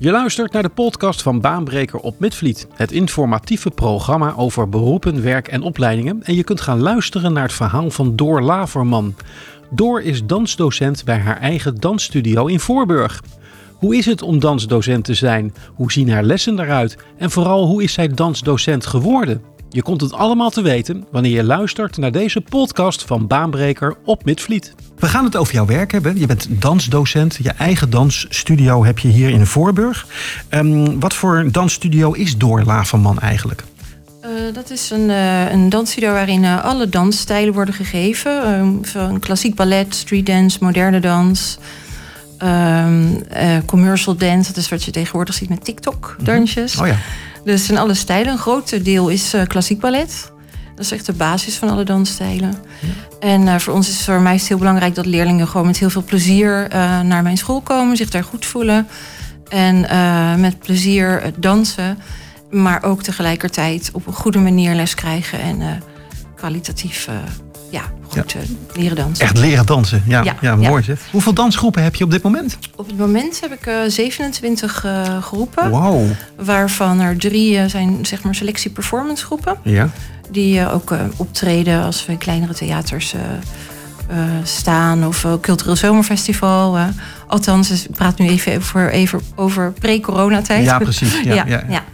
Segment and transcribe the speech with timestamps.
[0.00, 2.66] Je luistert naar de podcast van Baanbreker op Midvliet.
[2.74, 6.22] Het informatieve programma over beroepen, werk en opleidingen.
[6.22, 9.14] En je kunt gaan luisteren naar het verhaal van Door Laverman.
[9.70, 13.22] Door is dansdocent bij haar eigen dansstudio in Voorburg.
[13.74, 15.54] Hoe is het om dansdocent te zijn?
[15.74, 16.96] Hoe zien haar lessen eruit?
[17.18, 19.42] En vooral, hoe is zij dansdocent geworden?
[19.72, 24.24] Je komt het allemaal te weten wanneer je luistert naar deze podcast van Baanbreker op
[24.24, 24.74] Midvliet.
[24.98, 26.18] We gaan het over jouw werk hebben.
[26.18, 27.38] Je bent dansdocent.
[27.42, 30.06] Je eigen dansstudio heb je hier in Voorburg.
[30.50, 33.64] Um, wat voor dansstudio is Door Laverman eigenlijk?
[34.24, 38.78] Uh, dat is een, uh, een dansstudio waarin uh, alle dansstijlen worden gegeven.
[38.82, 41.58] van klassiek ballet, street dance, moderne dans...
[42.42, 43.22] Um,
[43.66, 46.76] commercial dance, dat is wat je tegenwoordig ziet met TikTok-dansjes.
[46.76, 46.96] Oh ja.
[47.44, 48.32] Dus in alle stijlen.
[48.32, 50.32] Een groot deel is uh, klassiek ballet.
[50.74, 52.54] Dat is echt de basis van alle dansstijlen.
[52.80, 52.88] Ja.
[53.20, 55.78] En uh, voor ons is voor mij is het heel belangrijk dat leerlingen gewoon met
[55.78, 58.88] heel veel plezier uh, naar mijn school komen, zich daar goed voelen.
[59.48, 59.80] En
[60.40, 61.98] met plezier dansen,
[62.50, 65.82] maar ook tegelijkertijd op een goede manier les krijgen en
[66.36, 67.08] kwalitatief
[67.70, 68.40] ja, goed ja.
[68.74, 69.24] leren dansen.
[69.24, 71.00] Echt leren dansen, ja, ja, ja mooi zeg.
[71.10, 72.58] Hoeveel dansgroepen heb je op dit moment?
[72.76, 75.70] Op het moment heb ik uh, 27 uh, groepen.
[75.70, 76.10] Wow.
[76.36, 79.56] Waarvan er drie uh, zijn zeg maar selectie performance groepen.
[79.62, 79.90] Ja.
[80.30, 83.14] Die ook optreden als we in kleinere theaters
[84.42, 86.78] staan of cultureel zomerfestival.
[87.26, 90.64] althans, dus ik praat nu even over, even over pre-coronatijd.
[90.64, 91.20] Ja, precies.
[91.20, 91.84] ja, ja, ja.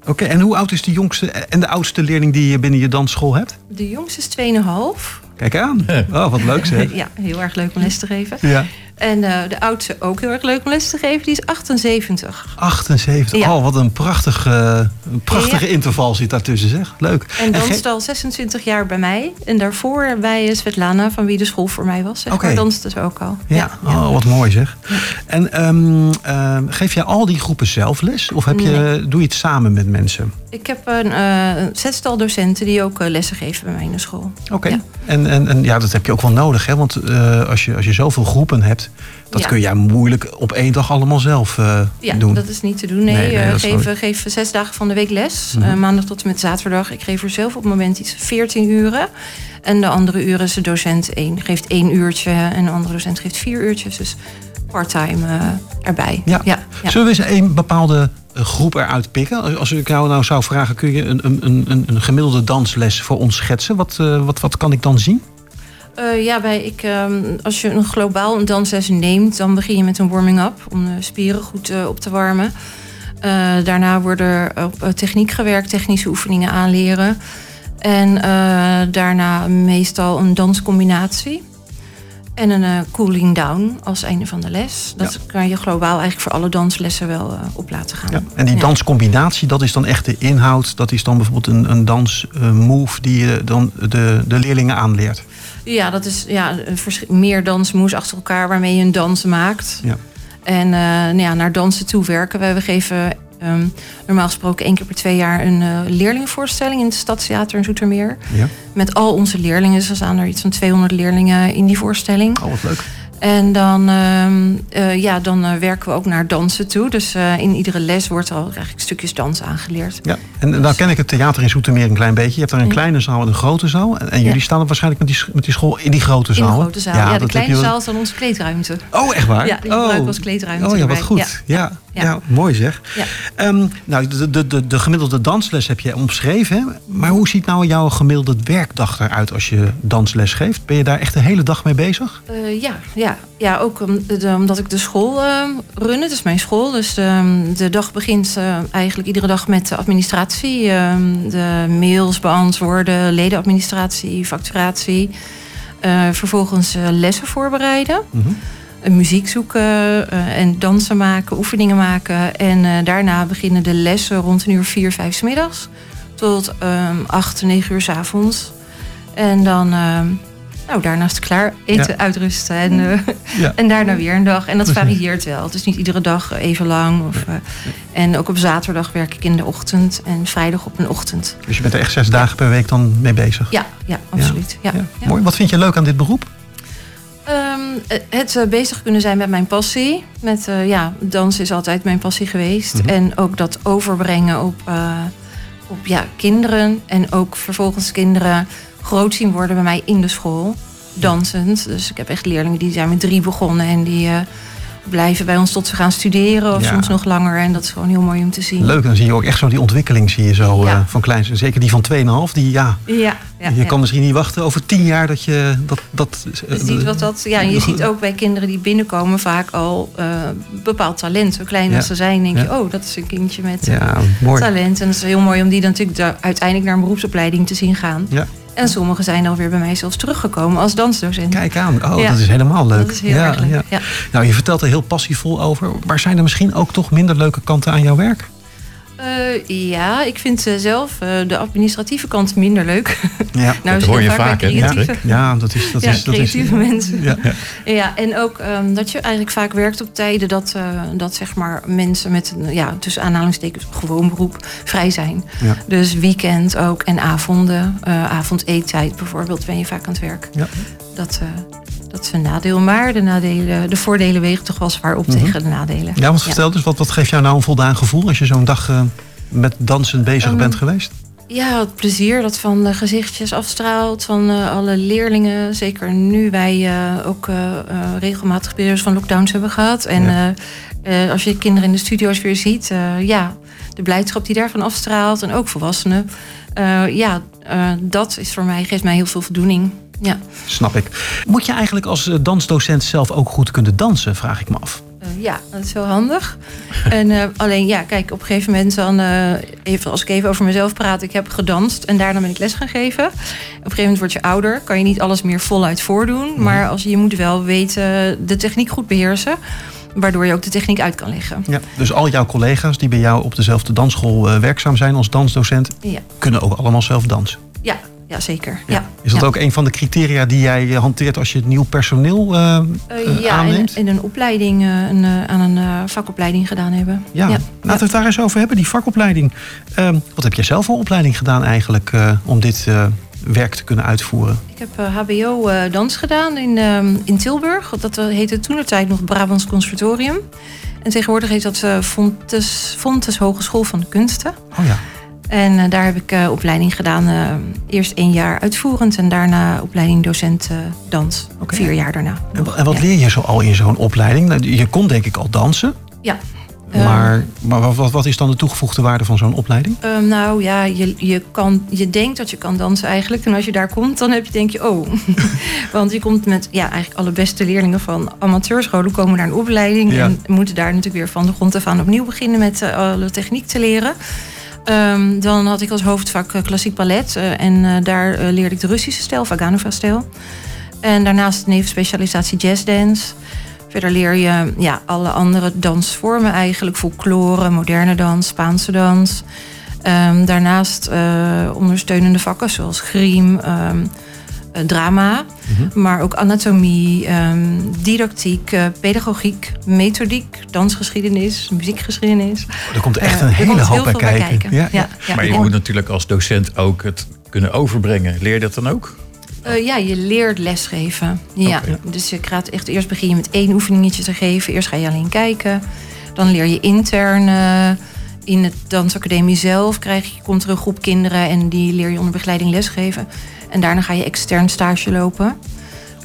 [0.00, 2.80] Oké, okay, en hoe oud is de jongste en de oudste leerling die je binnen
[2.80, 3.58] je dansschool hebt?
[3.68, 5.28] De jongste is 2,5.
[5.36, 5.86] Kijk aan.
[6.12, 6.94] Oh, wat leuk zeg.
[7.02, 8.38] ja, heel erg leuk om les te geven.
[8.40, 8.64] Ja.
[9.00, 11.22] En uh, de oudste ook heel erg leuk om les te geven.
[11.22, 12.54] Die is 78.
[12.56, 13.38] 78.
[13.38, 13.56] Ja.
[13.56, 14.80] Oh, wat een prachtig, uh,
[15.12, 15.70] een prachtige ja.
[15.70, 16.94] interval zit daartussen, zeg.
[16.98, 17.26] Leuk.
[17.38, 19.32] En danst al 26 jaar bij mij.
[19.44, 22.20] En daarvoor bij Svetlana, van wie de school voor mij was.
[22.20, 22.46] Zeg okay.
[22.46, 23.38] maar, danste ze ook al.
[23.46, 24.76] Ja, oh, wat mooi zeg.
[25.26, 28.32] En um, uh, geef jij al die groepen zelf les?
[28.32, 29.08] Of heb je, nee.
[29.08, 30.32] doe je het samen met mensen?
[30.50, 34.32] Ik heb een uh, zestal docenten die ook lessen geven bij mij in de school.
[34.44, 34.54] Oké.
[34.54, 34.72] Okay.
[34.72, 34.78] Ja.
[35.04, 36.76] En, en, en ja, dat heb je ook wel nodig, hè?
[36.76, 37.10] Want
[37.48, 38.90] als, je, als je zoveel groepen hebt,
[39.28, 39.46] dat Ja.
[39.46, 41.56] kun jij moeilijk op één dag allemaal zelf
[42.00, 42.34] ja, doen.
[42.34, 43.04] dat is niet te doen.
[43.04, 45.54] Nee, Nee, nee, geef, wel- geef zes dagen van de week les.
[45.58, 45.78] Mhm.
[45.78, 46.90] Maandag tot en met zaterdag.
[46.90, 49.08] Ik geef er zelf op het moment iets 14 uren.
[49.62, 52.30] En de andere uren is de docent één, geeft één uurtje.
[52.30, 53.96] En de andere docent geeft vier uurtjes.
[53.96, 54.16] Dus
[54.70, 55.42] part-time eh,
[55.82, 56.22] erbij.
[56.24, 56.58] Ja.
[56.84, 59.58] Zullen we eens een bepaalde eh, groep eruit pikken?
[59.58, 63.18] Als- ik jou nou zou vragen, kun je een, een, een, een gemiddelde dansles voor
[63.18, 63.76] ons schetsen?
[63.76, 65.22] Wat, eh, wat, wat kan ik dan zien?
[66.22, 69.98] Ja, bij ik, ehm, als je een globaal een dansles neemt, dan begin je met
[69.98, 72.52] een warming-up om de spieren goed op te warmen.
[73.64, 77.18] Daarna worden er op techniek gewerkt, technische oefeningen aanleren.
[77.78, 78.14] En
[78.90, 81.42] daarna meestal een danscombinatie.
[82.40, 84.94] En een eh, cooling down als einde van de les.
[84.96, 88.10] Dat kan je globaal eigenlijk voor alle danslessen wel eh, op laten gaan.
[88.10, 88.22] Ja.
[88.34, 88.60] En die Ja.
[88.60, 90.76] danscombinatie, dat is dan echt de inhoud.
[90.76, 95.22] Dat is dan bijvoorbeeld een, een dansmove die je dan de, de leerlingen aanleert.
[95.64, 96.54] Ja, dat is ja,
[97.08, 99.80] meer dansmoes achter elkaar waarmee je een dans maakt.
[99.84, 99.96] Ja.
[100.42, 102.40] En eh, nou ja, naar dansen toe werken.
[102.40, 102.52] we.
[102.52, 103.66] We geven ehm,
[104.06, 108.16] normaal gesproken één keer per twee jaar een eh, leerlingenvoorstelling in het Stadstheater in Zoetermeer.
[108.32, 108.48] Ja.
[108.72, 109.78] Met al onze leerlingen.
[109.78, 112.40] Dus er staan er iets van 200 leerlingen in die voorstelling.
[112.42, 112.84] Oh, wat leuk.
[113.20, 114.32] En dan, ehm,
[114.68, 116.90] eh, ja, dan eh, werken we ook naar dansen toe.
[116.90, 119.98] Dus eh, in iedere les wordt al eigenlijk stukjes dans aangeleerd.
[120.02, 120.18] Ja.
[120.38, 122.32] En nou ken ik het theater in Zoetermeer een klein beetje.
[122.32, 122.72] Je hebt daar een Ja.
[122.72, 123.98] kleine zaal en een grote zaal.
[123.98, 124.40] En, jullie Ja.
[124.40, 126.46] staan dan waarschijnlijk met die, met die school in die grote In zaal.
[126.46, 126.60] de hè?
[126.60, 126.94] grote zaal.
[126.94, 128.76] Ja, de kleine zaal is dan onze kleedruimte.
[128.90, 129.46] Oh, echt waar?
[129.46, 129.76] Ja, die oh.
[129.76, 131.02] gebruiken we als kleedruimte Oh ja, wat erbij.
[131.02, 131.42] goed.
[131.46, 131.72] Ja.
[131.92, 132.80] Ja, mooi zeg.
[132.96, 133.04] Ja.
[133.34, 136.56] Ehm, nou, de, de, de, de gemiddelde dansles heb je omschreven.
[136.56, 136.62] Hè?
[136.86, 140.66] Maar hoe ziet nou jouw gemiddelde werkdag eruit als je dansles geeft?
[140.66, 142.22] Ben je daar echt de hele dag mee bezig?
[142.60, 143.09] Ja, ja.
[143.36, 145.42] Ja, ook om- de- omdat ik de school eh,
[145.74, 146.00] run.
[146.02, 146.70] Het is mijn school.
[146.70, 150.70] Dus de, de dag begint eh, eigenlijk iedere dag met de administratie.
[150.70, 150.94] eh,
[151.28, 155.10] de mails beantwoorden, ledenadministratie, facturatie.
[155.80, 158.00] Eh, vervolgens lessen voorbereiden.
[158.80, 162.36] Eh, muziek zoeken en dansen maken, oefeningen maken.
[162.36, 165.68] En daarna beginnen de lessen rond een uur vier, vijf 's middags.
[166.14, 168.52] Tot ehm acht, negen uur s avonds.
[169.14, 170.06] En dan, ehm,
[170.70, 171.54] nou, daarna is het klaar.
[171.64, 171.96] Eten, Ja.
[172.04, 172.74] uitrusten en,
[173.38, 173.52] Ja.
[173.56, 174.46] en daarna weer een dag.
[174.46, 174.82] En dat Precies.
[174.90, 175.42] varieert wel.
[175.44, 177.02] Het is niet iedere dag even lang.
[177.08, 177.34] Of, eh,
[178.02, 180.02] en ook op zaterdag werk ik in de ochtend.
[180.04, 181.36] En vrijdag op een ochtend.
[181.46, 183.50] Dus je bent er echt zes dagen per week dan mee bezig?
[183.50, 184.58] Ja, ja absoluut.
[184.60, 184.72] Ja.
[185.06, 185.22] Mooi.
[185.22, 186.24] Wat vind je leuk aan dit beroep?
[187.24, 187.60] Ehm,
[188.08, 190.04] het eh, bezig kunnen zijn met mijn passie.
[190.20, 192.74] Met, ja, dans is altijd mijn passie geweest.
[192.74, 192.88] Mhm.
[192.88, 194.62] En ook dat overbrengen op,
[195.66, 196.80] op ja, kinderen.
[196.86, 198.48] En ook vervolgens kinderen
[198.82, 200.54] groot zien worden bij mij in de school.
[200.94, 201.64] Dansend.
[201.66, 203.66] Dus ik heb echt leerlingen die zijn met drie begonnen.
[203.66, 204.16] En die, eh,
[204.88, 206.68] blijven bij ons tot ze gaan studeren of Ja.
[206.72, 207.38] soms nog langer.
[207.38, 208.64] En dat is gewoon heel mooi om te zien.
[208.64, 210.70] Leuk, dan zie je ook echt zo die ontwikkeling zie je zo Ja.
[210.74, 211.30] eh, van kleins.
[211.32, 214.82] Zeker die van 2,5, die ja, Ja, ja, je kan misschien niet wachten over tien
[214.84, 215.80] jaar dat je dat...
[215.90, 219.92] dat Je ziet wat dat, ja, je ziet ook bij kinderen die binnenkomen vaak al
[219.96, 220.06] eh,
[220.64, 221.34] bepaald talent.
[221.34, 223.98] Zo klein als ze zijn, denk je, oh, dat is een kindje met eh,
[224.38, 224.80] talent.
[224.80, 227.74] En het is heel mooi om die dan natuurlijk uiteindelijk naar een beroepsopleiding te zien
[227.74, 228.06] gaan.
[228.60, 231.34] En sommigen zijn alweer bij mij zelfs teruggekomen als dansdocent.
[231.34, 232.10] Kijk aan, oh, Ja.
[232.10, 232.78] dat is helemaal leuk.
[232.86, 233.50] Dat is heel ja, erg leuk.
[233.50, 233.62] ja.
[233.68, 233.80] Ja.
[234.12, 235.70] Nou, je vertelt er heel passievol over.
[235.86, 238.28] Maar zijn er misschien ook toch minder leuke kanten aan jouw werk?
[239.04, 242.96] Eh, ja, ik vind eh, zelf eh, de administratieve kant minder leuk.
[243.32, 245.72] Ja, nou, dat hoor je vaak hè, creatieve- ja dat is...
[245.72, 247.02] Dat ja, is, dat is creatieve mensen.
[247.02, 247.16] Ja.
[247.64, 250.54] Ja, en ook ehm, dat je eigenlijk vaak werkt op tijden dat,
[250.94, 255.24] dat zeg maar mensen met een, ja, tussen aanhalingstekens gewoon beroep vrij zijn.
[255.40, 255.56] Ja.
[255.66, 260.28] Dus weekend ook en avonden, avondeettijd bijvoorbeeld, ben je vaak aan het werk.
[260.32, 260.46] Ja.
[260.94, 261.20] Dat,
[261.90, 265.18] dat is een nadeel, maar de, nadelen, de voordelen wegen toch wel zwaar op Mhm.
[265.18, 265.92] tegen de nadelen.
[265.96, 268.44] Ja, want vertel dus, wat, wat geeft jou nou een voldaan gevoel als je zo'n
[268.44, 268.80] dag eh,
[269.28, 270.90] met dansen bezig Ehm, bent geweest?
[271.26, 275.54] Ja, het plezier dat van de gezichtjes afstraalt van eh, alle leerlingen.
[275.54, 277.62] Zeker nu wij eh, ook eh, eh,
[277.98, 279.84] regelmatig periodes van lockdowns hebben gehad.
[279.84, 280.34] En Ja.
[280.82, 283.34] eh, eh, als je kinderen in de studio's weer ziet, eh, ja,
[283.74, 285.22] de blijdschap die daarvan afstraalt.
[285.22, 286.10] En ook volwassenen.
[286.54, 289.70] Eh, ja, eh, dat is voor mij, geeft mij heel veel voldoening.
[290.02, 290.90] Ja, Snap ik.
[291.26, 294.82] Moet je eigenlijk als eh, dansdocent zelf ook goed kunnen dansen, vraag ik me af.
[294.98, 296.38] Eh, ja, dat is wel handig.
[296.90, 299.00] en eh, alleen, ja, kijk, op een gegeven moment dan,
[299.62, 302.54] even, als ik even over mezelf praat, ik heb gedanst en daarna ben ik les
[302.54, 303.04] gaan geven.
[303.06, 306.68] Op een gegeven moment word je ouder, kan je niet alles meer voluit voordoen, maar
[306.68, 309.36] als je, moet wel weten de techniek goed beheersen,
[309.94, 311.44] waardoor je ook de techniek uit kan leggen.
[311.48, 311.60] Ja.
[311.76, 316.00] Dus al jouw collega's die bij jou op dezelfde dansschool werkzaam zijn als dansdocent, Ja,
[316.18, 317.38] kunnen ook allemaal zelf dansen.
[317.62, 317.80] ja,
[318.10, 318.60] ja zeker.
[318.66, 318.84] Ja.
[319.02, 321.62] Is dat ook een van de criteria die jij eh, hanteert als je het nieuw
[321.62, 322.62] personeel eh, ja,
[322.96, 323.76] in, aanneemt?
[323.76, 327.04] in een opleiding, een, aan een vakopleiding gedaan hebben.
[327.12, 329.32] Ja, laten we het daar eens over hebben, die vakopleiding.
[329.74, 331.92] Ehm, wat heb jij zelf voor opleiding gedaan eigenlijk
[332.24, 332.66] om dit
[333.24, 334.38] werk te kunnen uitvoeren?
[334.54, 337.72] Ik heb HBO dans gedaan in, ehm, in Tilburg.
[337.80, 340.16] Dat heette toen de tijd nog Brabants Conservatorium.
[340.82, 344.34] En tegenwoordig heet dat Fontes, Fontes Hogeschool van de Kunsten.
[344.58, 344.78] Oh ja,
[345.30, 347.08] En eh, daar heb ik eh, opleiding gedaan.
[347.08, 350.50] eh, eerst één jaar uitvoerend en daarna opleiding docent
[350.88, 351.26] dans.
[351.40, 351.54] Oké.
[351.54, 352.14] Vier jaar daarna.
[352.32, 352.80] en, wa- en wat Ja.
[352.80, 354.28] leer je zo al in zo'n opleiding?
[354.28, 356.18] Nou, Je kon denk ik al dansen, Ja.
[356.70, 359.76] Ehm, maar, maar wat- wat, wat is dan de toegevoegde waarde van zo'n opleiding?
[359.80, 363.24] Ehm, nou ja, je, je, kan, je denkt dat je kan dansen eigenlijk.
[363.24, 364.88] En als je daar komt, dan heb je, denk je, oh.
[365.72, 368.90] Want je komt met ja, eigenlijk alle beste leerlingen van amateurscholen...
[368.92, 370.04] komen naar een opleiding Ja.
[370.04, 371.80] en moeten daar natuurlijk weer van de grond af aan...
[371.80, 373.92] opnieuw beginnen met alle techniek te leren.
[374.64, 377.16] Ehm, dan had ik als hoofdvak eh, klassiek ballet.
[377.16, 380.08] eh, en eh, daar leerde ik de Russische stijl, Vaganova-stijl.
[380.80, 383.12] En daarnaast nevenspecialisatie jazzdance...
[383.68, 386.76] Verder leer je ja, alle andere dansvormen eigenlijk.
[386.76, 389.22] Folklore, moderne dans, Spaanse dans.
[389.82, 390.90] Ehm, daarnaast
[391.54, 393.84] ondersteunende vakken zoals griem, ehm,
[394.52, 395.24] eh, drama.
[395.58, 395.80] Mhm.
[395.80, 397.38] Maar ook anatomie, ehm,
[397.82, 402.46] didactiek, eh, pedagogiek, methodiek, dansgeschiedenis, muziekgeschiedenis.
[402.74, 404.50] Er komt echt Eh, een er hele komt hoop heel bij veel bij kijken.
[404.52, 405.14] Ja, Ja, ja.
[405.14, 408.16] Maar je moet natuurlijk als docent ook het kunnen overbrengen.
[408.20, 408.96] Leer je dat dan ook?
[409.42, 411.20] Eh, ja, je leert lesgeven.
[411.34, 411.60] Ja.
[411.90, 414.52] Dus je gaat echt eerst begin je met één oefeningetje te geven.
[414.52, 415.62] Eerst ga je alleen kijken.
[416.14, 417.70] Dan leer je intern eh,
[418.24, 419.78] in het dansacademie zelf.
[419.78, 423.08] Krijg je, komt er een groep kinderen en die leer je onder begeleiding lesgeven.
[423.50, 425.36] En daarna ga je extern stage lopen.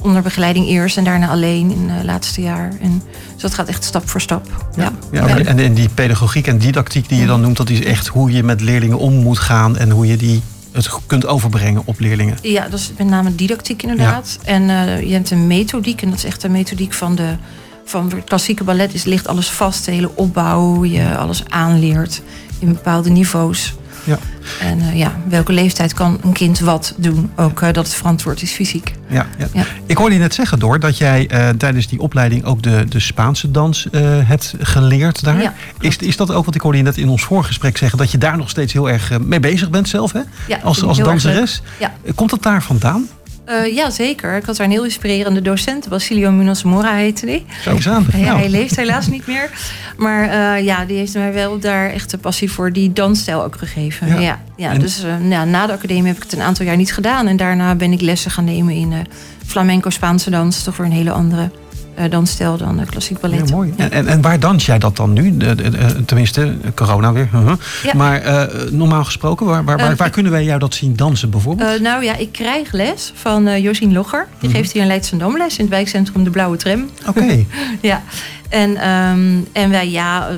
[0.00, 2.72] Onder begeleiding eerst en daarna alleen in het laatste jaar.
[2.80, 4.68] En, dus dat gaat echt stap voor stap.
[4.76, 4.92] Ja.
[5.12, 8.32] Ja, en, en die pedagogiek en didactiek die je dan noemt, dat is echt hoe
[8.32, 12.36] je met leerlingen om moet gaan en hoe je die het kunt overbrengen op leerlingen.
[12.42, 14.38] Ja, dat is met name didactiek inderdaad.
[14.44, 17.36] En eh, je hebt een methodiek, en dat is echt de methodiek van de
[17.84, 18.94] van het klassieke ballet.
[18.94, 22.22] Is ligt alles vast, de hele opbouw, hoe je alles aanleert
[22.58, 23.74] in bepaalde niveaus.
[24.06, 24.18] Ja.
[24.60, 27.30] En eh, ja, welke leeftijd kan een kind wat doen?
[27.36, 28.92] Ook eh, dat het verantwoord is fysiek.
[29.08, 29.46] Ja, ja.
[29.52, 29.64] Ja.
[29.86, 33.00] Ik hoorde je net zeggen, Door, dat jij eh, tijdens die opleiding ook de, de
[33.00, 35.42] Spaanse dans hebt geleerd daar.
[35.42, 38.10] Ja, is, is dat ook, want ik hoorde je net in ons voorgesprek zeggen, dat
[38.10, 40.20] je daar nog steeds heel erg mee bezig bent zelf, hè?
[40.48, 41.62] Ja, Als, als danseres.
[41.78, 41.92] Ja.
[42.14, 43.08] Komt dat daar vandaan?
[43.46, 44.36] Eh, ja, zeker.
[44.36, 45.88] Ik had daar een heel inspirerende docent.
[45.88, 47.46] Basilio Munoz Mora heette die.
[47.64, 48.06] Kijk aan.
[48.12, 49.50] Ja, Nou, Hij leeft helaas niet meer.
[49.96, 53.56] Maar eh, ja, die heeft mij wel daar echt de passie voor die dansstijl ook
[53.58, 54.06] gegeven.
[54.08, 54.18] Ja.
[54.20, 56.76] Ja, ja, En- dus eh, ja, na de academie heb ik het een aantal jaar
[56.76, 57.26] niet gedaan.
[57.26, 58.98] En daarna ben ik lessen gaan nemen in eh,
[59.46, 60.62] flamenco Spaanse dans.
[60.62, 61.50] Toch weer een hele andere
[61.96, 63.48] eh, dan eh, klassiek ballet.
[63.48, 63.72] Ja, mooi.
[63.76, 65.36] En, en, en waar dans jij dat dan nu?
[66.06, 67.28] Tenminste, corona weer.
[67.34, 67.52] uh-huh.
[67.82, 67.94] Ja.
[67.94, 71.30] Maar eh, normaal gesproken, waar, waar, waar, Eh, waar kunnen wij jou dat zien dansen
[71.30, 71.80] bijvoorbeeld?
[71.80, 74.26] Nou ja, ik krijg les van Josien Logger.
[74.40, 74.58] Die Mhm.
[74.58, 76.88] geeft hier in Leidschendam les in het wijkcentrum De Blauwe Tram.
[77.08, 77.44] Oké.
[77.80, 78.02] Ja,
[78.48, 80.28] en, ehm, en wij, ja,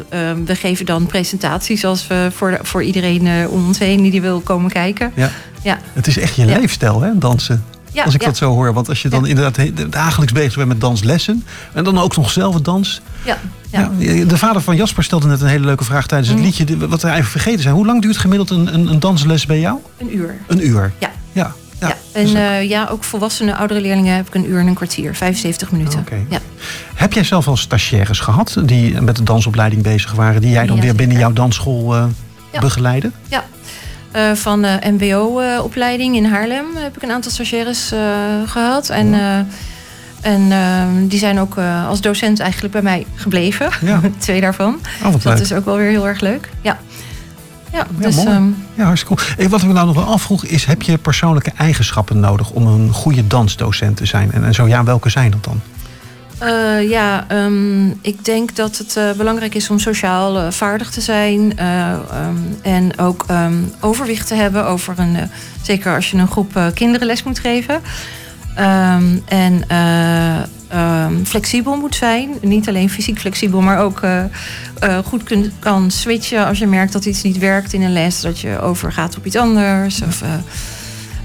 [0.45, 4.21] we geven dan presentaties als we voor, de- voor iedereen om ons heen die, die
[4.21, 5.12] wil komen kijken.
[5.15, 5.31] Ja.
[5.62, 5.79] Ja.
[5.93, 7.65] Het is echt je leefstijl, hè, dansen.
[7.99, 8.73] Ja, Als ik ja, dat zo hoor.
[8.73, 9.28] Want als je dan Ja.
[9.28, 11.45] inderdaad dagelijks bezig bent met danslessen.
[11.73, 13.00] En dan ook nog zelf dans.
[13.71, 13.90] ja,
[14.26, 16.47] de vader van Jasper stelde net een hele leuke vraag tijdens het Mhm.
[16.47, 16.88] liedje.
[16.88, 17.75] Wat we even vergeten zijn.
[17.75, 19.78] Hoe lang duurt gemiddeld een, een, een dansles bij jou?
[19.99, 20.35] een uur.
[20.47, 20.93] Een uur.
[20.99, 21.11] Ja.
[21.33, 21.52] Ja.
[21.81, 21.95] Ja.
[22.12, 25.14] En Dus- eh, ja, ook volwassene, oudere leerlingen heb ik een uur en een kwartier,
[25.14, 25.99] 75 minuten.
[26.00, 26.17] Oké.
[26.28, 26.38] Ja.
[26.95, 30.40] Heb jij zelf al stagiaires gehad die met de dansopleiding bezig waren?
[30.40, 32.05] Die jij dan weer binnen jouw dansschool eh
[33.28, 33.45] Ja.
[34.11, 37.99] Eh, van de MBO-opleiding in Haarlem heb ik een aantal stagiaires eh,
[38.47, 38.88] gehad.
[38.88, 39.38] En, eh,
[40.33, 43.69] en eh, die zijn ook als docent eigenlijk bij mij gebleven.
[43.81, 44.00] Ja.
[44.19, 44.75] Twee daarvan.
[45.05, 45.43] Oh, wat Dat leuk.
[45.43, 46.49] is ook wel weer heel erg leuk.
[46.61, 46.79] Ja,
[47.73, 48.29] ja, Ja, dus mooi.
[48.29, 49.29] ehm, Ja, hartstikke cool.
[49.37, 50.65] Hey, wat ik me nou nog wel afvroeg is...
[50.65, 54.33] heb je persoonlijke eigenschappen nodig om een goede dansdocent te zijn?
[54.33, 55.61] En, en zo ja, welke zijn dat dan?
[56.38, 61.00] Eh, ja, ehm, ik denk dat het eh, belangrijk is om sociaal eh, vaardig te
[61.00, 61.59] zijn.
[61.59, 65.16] eh, ehm, en ook ehm, overwicht te hebben over een.
[65.62, 67.80] zeker als je een groep kinderen les moet geven.
[69.26, 69.64] En
[71.25, 72.30] flexibel moet zijn.
[72.40, 74.00] Niet alleen fysiek flexibel, maar ook
[75.04, 75.23] goed
[75.59, 78.21] kan switchen als je merkt dat iets niet werkt in een les.
[78.21, 80.02] Dat je overgaat op iets anders.
[80.02, 80.23] Of,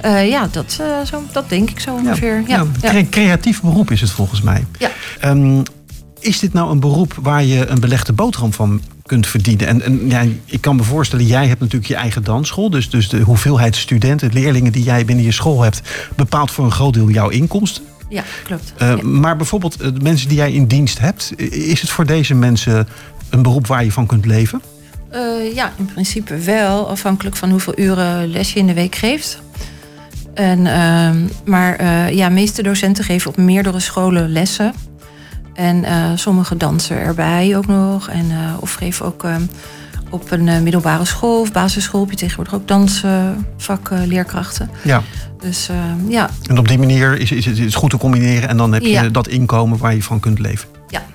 [0.03, 2.43] eh, ja, dat, eh, zo, dat denk ik zo ongeveer.
[2.47, 2.89] Ja, ja.
[2.89, 4.65] cre- Creatief beroep is het volgens mij.
[4.79, 4.89] Ja.
[5.19, 5.61] Ehm,
[6.19, 9.67] is dit nou een beroep waar je een belegde boterham van kunt verdienen?
[9.67, 12.69] En, en ja, ik kan me voorstellen, jij hebt natuurlijk je eigen dansschool.
[12.69, 15.81] Dus, dus de hoeveelheid studenten, leerlingen die jij binnen je school hebt...
[16.15, 17.83] bepaalt voor een groot deel jouw inkomsten.
[18.09, 18.73] Ja, klopt.
[18.77, 19.03] Eh, Ja.
[19.03, 21.33] Maar bijvoorbeeld de mensen die jij in dienst hebt...
[21.51, 22.87] is het voor deze mensen
[23.29, 24.61] een beroep waar je van kunt leven?
[25.53, 29.41] Ja, in principe wel, afhankelijk van hoeveel uren les je in de week geeft.
[30.33, 34.73] En, ehm, maar eh, ja, meeste docenten geven op meerdere scholen lessen.
[35.53, 38.09] En eh sommige dansen erbij ook nog.
[38.09, 39.41] En, eh, of geven ook ehm,
[40.09, 44.69] op een middelbare school of basisschool heb je tegenwoordig ook dansvakleerkrachten.
[44.83, 45.01] Ja.
[45.41, 48.49] dus ehm, ja, En op die manier is, is, het, is het goed te combineren...
[48.49, 49.09] en dan heb je Ja.
[49.09, 50.67] dat inkomen waar je van kunt leven.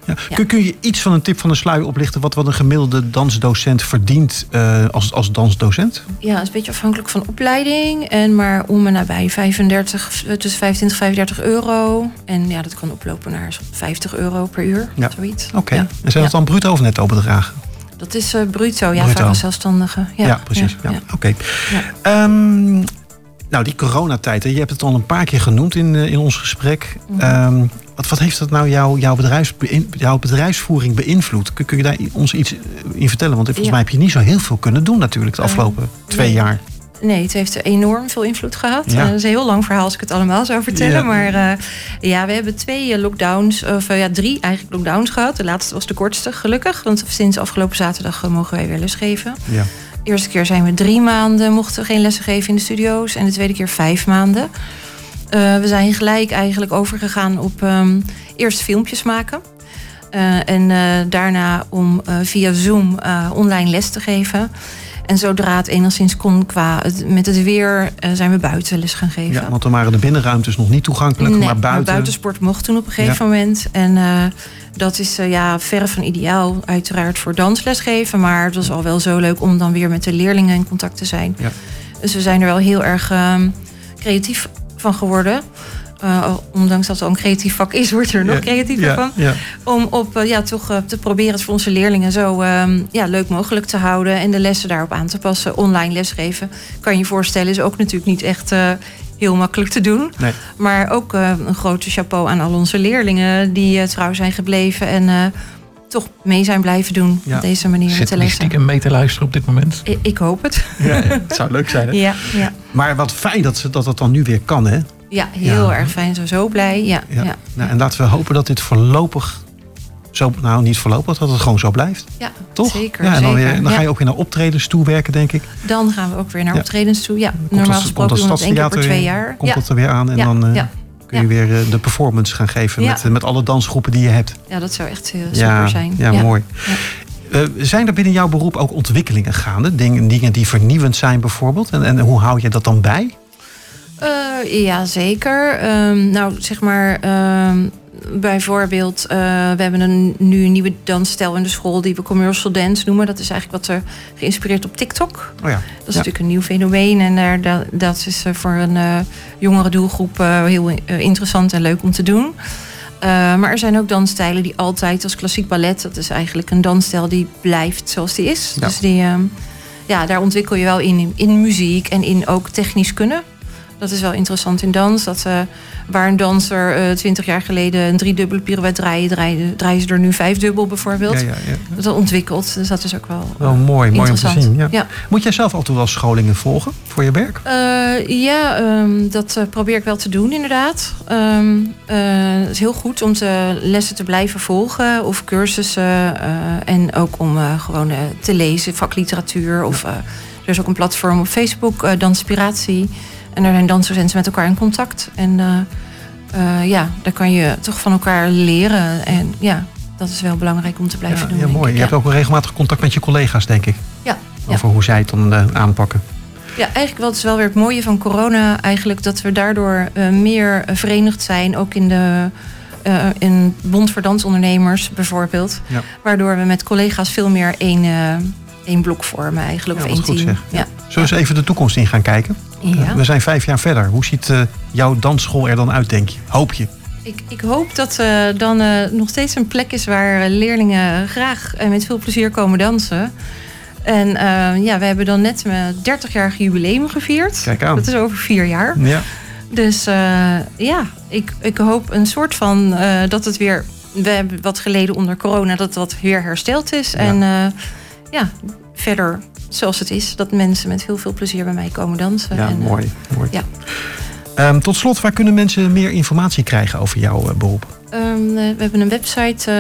[0.07, 0.15] Ja.
[0.35, 2.21] Kun, kun je iets van een tip van de sluier oplichten...
[2.21, 6.03] wat, wat een gemiddelde dansdocent verdient eh, als, als dansdocent?
[6.19, 8.05] Ja, het is een beetje afhankelijk van opleiding.
[8.05, 12.11] En maar om en nabij 35, eh, tussen 25 en 35 euro.
[12.25, 14.89] En ja, dat kan oplopen naar zo'n 50 euro per uur.
[14.95, 15.11] Ja.
[15.11, 15.51] Zoiets.
[15.55, 15.75] Oké.
[15.75, 17.55] En zijn dat dan bruto of netto bedragen?
[17.97, 19.19] Dat is eh, bruto, ja, Bruto.
[19.19, 20.07] vaak als zelfstandige.
[20.17, 20.77] Ja, Ja, precies.
[20.83, 20.91] Ja.
[20.91, 21.01] ja.
[21.15, 21.35] Oké.
[22.03, 22.75] Ehm,
[23.49, 26.37] nou, die coronatijd, hè, je hebt het al een paar keer genoemd in, in ons
[26.37, 26.97] gesprek.
[27.09, 27.21] Mhm.
[27.21, 27.67] Ehm,
[27.99, 29.55] wat, wat heeft dat nou jouw, jouw, bedrijfs,
[29.91, 31.53] jouw bedrijfsvoering beïnvloed?
[31.53, 32.55] Kun, kun je daar ons iets
[32.95, 33.35] in vertellen?
[33.35, 33.73] Want volgens Ja.
[33.73, 36.35] mij heb je niet zo heel veel kunnen doen natuurlijk de Eh, afgelopen twee nee.
[36.37, 36.61] jaar.
[37.03, 38.85] Nee, het heeft enorm veel invloed gehad.
[38.93, 38.99] Ja.
[39.01, 40.93] Eh, het is een heel lang verhaal als ik het allemaal zou vertellen.
[40.93, 41.03] Ja.
[41.03, 41.59] Maar eh,
[42.01, 45.37] ja, we hebben twee lockdowns, of ja, drie eigenlijk lockdowns gehad.
[45.37, 46.83] De laatste was de kortste, gelukkig.
[46.83, 49.35] Want sinds afgelopen zaterdag mogen wij weer lesgeven.
[49.45, 49.63] Ja.
[50.03, 53.15] De eerste keer zijn we drie maanden, mochten we geen lessen geven in de studio's.
[53.15, 54.49] En de tweede keer vijf maanden.
[55.31, 58.01] Eh, we zijn gelijk eigenlijk overgegaan op ehm,
[58.37, 59.41] eerst filmpjes maken.
[60.11, 62.99] Eh, en eh, daarna om via Zoom
[63.33, 64.51] online les te geven.
[65.07, 69.11] En zodra het enigszins kon qua het, met het weer, zijn we buiten les gaan
[69.11, 69.33] geven.
[69.33, 71.85] Ja, want dan waren de binnenruimtes nog niet toegankelijk, Nee, maar buiten.
[71.85, 73.67] buitensport mocht toen op een gegeven moment.
[73.73, 73.99] En
[74.77, 78.21] dat is ja, verre van ideaal, uiteraard voor dansles geven.
[78.21, 80.97] Maar het was al wel zo leuk om dan weer met de leerlingen in contact
[80.97, 81.37] te zijn.
[81.39, 81.51] Ja.
[82.01, 83.49] Dus we zijn er wel heel erg ehm,
[83.99, 85.43] creatief van geworden.
[86.01, 88.95] Eh, ondanks dat het al een creatief vak is, wordt er nog Ja, creatiever ja,
[88.95, 89.11] van.
[89.15, 89.35] Ja.
[89.63, 93.07] Om op, eh, ja, toch eh, te proberen het voor onze leerlingen zo ehm, ja,
[93.07, 94.17] leuk mogelijk te houden.
[94.17, 95.57] En de lessen daarop aan te passen.
[95.57, 98.53] Online lesgeven, kan je je voorstellen, is ook natuurlijk niet echt
[99.19, 100.13] heel makkelijk te doen.
[100.19, 100.33] Nee.
[100.57, 104.87] Maar ook een grote chapeau aan al onze leerlingen die trouw zijn gebleven.
[104.87, 105.33] En
[105.89, 107.37] toch mee zijn blijven doen Ja.
[107.37, 108.35] op deze manier Zit die lessen.
[108.37, 109.81] stiekem mee te luisteren op dit moment?
[109.85, 110.65] Ik, ik hoop het.
[110.79, 111.89] Ja, het zou leuk zijn.
[111.89, 111.95] Hè?
[111.95, 112.53] Ja, ja.
[112.71, 114.79] Maar wat fijn dat, ze, dat het dan nu weer kan, hè?
[115.09, 115.77] ja heel Ja.
[115.77, 116.15] erg fijn.
[116.15, 116.85] Zo, zo blij.
[116.85, 117.23] Ja, Ja.
[117.25, 117.35] ja.
[117.55, 119.43] Nou, en laten we hopen dat dit voorlopig
[120.11, 122.05] zo, nou niet voorlopig, dat het gewoon zo blijft.
[122.19, 122.71] ja Toch?
[122.71, 123.05] zeker.
[123.05, 123.47] Ja, en dan, zeker.
[123.53, 123.77] weer, dan Ja.
[123.77, 125.43] ga je ook weer naar optredens toe werken, denk ik.
[125.67, 126.61] Dan gaan we ook weer naar Ja.
[126.61, 127.19] optredens toe.
[127.19, 129.03] Ja, Komt normaal dat- gesproken komt doen we dat dat één keer per stadstheater twee
[129.03, 129.37] jaar.
[129.37, 129.55] Komt ja.
[129.57, 130.69] dat er weer aan en ja, dan eh, ja.
[131.09, 134.09] Kun je weer eh, de performance gaan geven met, eh, met alle dansgroepen die je
[134.09, 134.35] hebt.
[134.49, 135.95] ja, dat zou echt heel super zijn.
[135.97, 136.43] ja, mooi.
[137.31, 139.75] Eh, zijn er binnen jouw beroep ook ontwikkelingen gaande?
[139.75, 141.71] Dingen, dingen die vernieuwend zijn bijvoorbeeld?
[141.71, 143.15] En, en hoe hou je dat dan bij?
[143.99, 145.59] Eh, ja, zeker.
[145.59, 147.59] Ehm, nou, zeg maar, ehm,
[148.13, 149.09] bijvoorbeeld, uh,
[149.57, 153.07] we hebben een, nu een nieuwe dansstijl in de school die we commercial dance noemen.
[153.07, 153.83] Dat is eigenlijk wat er
[154.15, 155.33] geïnspireerd op TikTok.
[155.45, 155.63] Oh ja.
[155.79, 158.99] Dat is natuurlijk een nieuw fenomeen en daar, dat, dat is voor een uh,
[159.39, 162.35] jongere doelgroep heel interessant en leuk om te doen.
[163.01, 167.09] maar er zijn ook dansstijlen die altijd als klassiek ballet, dat is eigenlijk een dansstijl
[167.09, 168.57] die blijft zoals die is.
[168.61, 168.67] Ja.
[168.67, 169.21] Dus die, ehm,
[169.87, 173.23] ja, daar ontwikkel je wel in, in muziek en in ook technisch kunnen.
[173.79, 175.05] Dat is wel interessant in dans.
[175.05, 175.41] Dat, uh,
[175.87, 180.13] waar een danser twintig jaar geleden een driedubbele pirouette draaien, draaien, draaien ze er nu
[180.13, 181.21] vijfdubbel bijvoorbeeld.
[181.21, 181.83] Ja, ja, ja.
[181.83, 182.55] Dat ontwikkelt.
[182.55, 183.35] Dus dat is ook wel.
[183.39, 184.69] Wel mooi, mooi om te zien.
[184.71, 184.87] Ja.
[185.09, 187.41] Moet jij zelf altijd wel scholingen volgen voor je werk?
[187.47, 190.93] Uh, ja, um, dat probeer ik wel te doen, inderdaad.
[191.13, 196.17] Um, het is heel goed om te, lessen te blijven volgen of cursussen.
[196.65, 199.65] en ook om gewoon te lezen, vakliteratuur.
[199.65, 202.89] Of er is ook een platform op Facebook, Danspiratie.
[203.39, 205.11] En daar zijn dansdocenten met elkaar in contact.
[205.15, 205.47] En uh,
[206.37, 209.07] uh, ja, daar kan je toch van elkaar leren.
[209.07, 209.65] En ja,
[209.97, 211.39] dat is wel belangrijk om te blijven ja, doen.
[211.39, 211.69] Ja, mooi.
[211.69, 211.75] Ik.
[211.75, 213.75] Je hebt ook wel regelmatig contact met je collega's, denk ik.
[214.03, 214.19] Ja.
[214.47, 216.03] Over hoe zij het dan uh, aanpakken.
[216.57, 218.61] Ja, eigenlijk wat is wel weer het mooie van corona.
[218.61, 221.57] Eigenlijk dat we daardoor meer verenigd zijn.
[221.57, 222.31] Ook in de
[223.19, 225.61] in Bond voor Dansondernemers bijvoorbeeld.
[225.67, 225.83] Ja.
[226.03, 227.85] Waardoor we met collega's veel meer één,
[228.65, 229.81] één blok vormen eigenlijk.
[229.81, 230.19] Of één team.
[230.19, 230.43] Zeg.
[230.49, 230.67] Ja.
[230.89, 232.37] Zullen we eens even de toekomst in gaan kijken?
[232.61, 232.95] Ja.
[232.95, 233.87] We zijn vijf jaar verder.
[233.87, 234.41] Hoe ziet uh,
[234.71, 236.19] jouw dansschool er dan uit, denk je?
[236.29, 236.67] Hoop je?
[237.03, 241.09] Ik, ik hoop dat er uh, dan uh, nog steeds een plek is waar leerlingen
[241.09, 243.13] graag en met veel plezier komen dansen.
[243.83, 244.09] En
[244.63, 247.43] ja, we hebben dan net mijn 30-jarige jubileum gevierd.
[247.43, 247.77] Kijk aan.
[247.77, 248.79] Dat is over vier jaar.
[248.79, 249.03] Ja.
[249.51, 249.85] Dus
[250.57, 252.77] ja, ik, ik hoop een soort van
[253.09, 253.65] dat het weer.
[253.93, 256.91] We hebben wat geleden onder corona, dat dat weer hersteld is.
[256.91, 256.99] Ja.
[256.99, 257.19] En
[258.11, 258.31] ja,
[258.75, 260.17] verder zoals het is.
[260.17, 262.37] Dat mensen met heel veel plezier bij mij komen dansen.
[262.37, 262.93] Ja, en, mooi.
[263.17, 263.29] mooi.
[263.33, 263.43] Ja.
[264.49, 267.67] Um, tot slot, waar kunnen mensen meer informatie krijgen over jouw uh, beroep?
[267.95, 269.53] Um, we hebben een website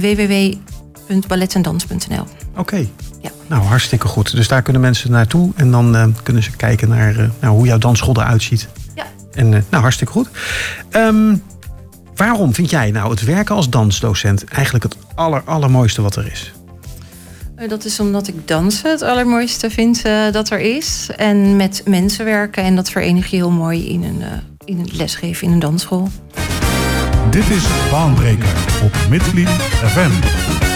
[0.00, 2.20] www.balletendans.nl.
[2.20, 2.60] Oké.
[2.60, 2.90] Okay.
[3.22, 3.30] Ja.
[3.46, 4.36] Nou, hartstikke goed.
[4.36, 8.16] Dus daar kunnen mensen naartoe en dan kunnen ze kijken naar nou, hoe jouw dansschool
[8.16, 8.68] eruit ziet.
[8.94, 9.06] Ja.
[9.32, 10.28] En nou, hartstikke goed.
[10.90, 11.42] Um,
[12.14, 16.52] waarom vind jij nou het werken als dansdocent eigenlijk het aller, allermooiste wat er is?
[17.68, 21.08] Dat is omdat ik dansen het allermooiste vind uh, dat er is.
[21.16, 22.62] En met mensen werken.
[22.62, 24.26] En dat verenig je heel mooi in een, uh,
[24.64, 26.08] in een lesgeven in een dansschool.
[27.30, 30.75] Dit is Baanbreker op Midvliet FM.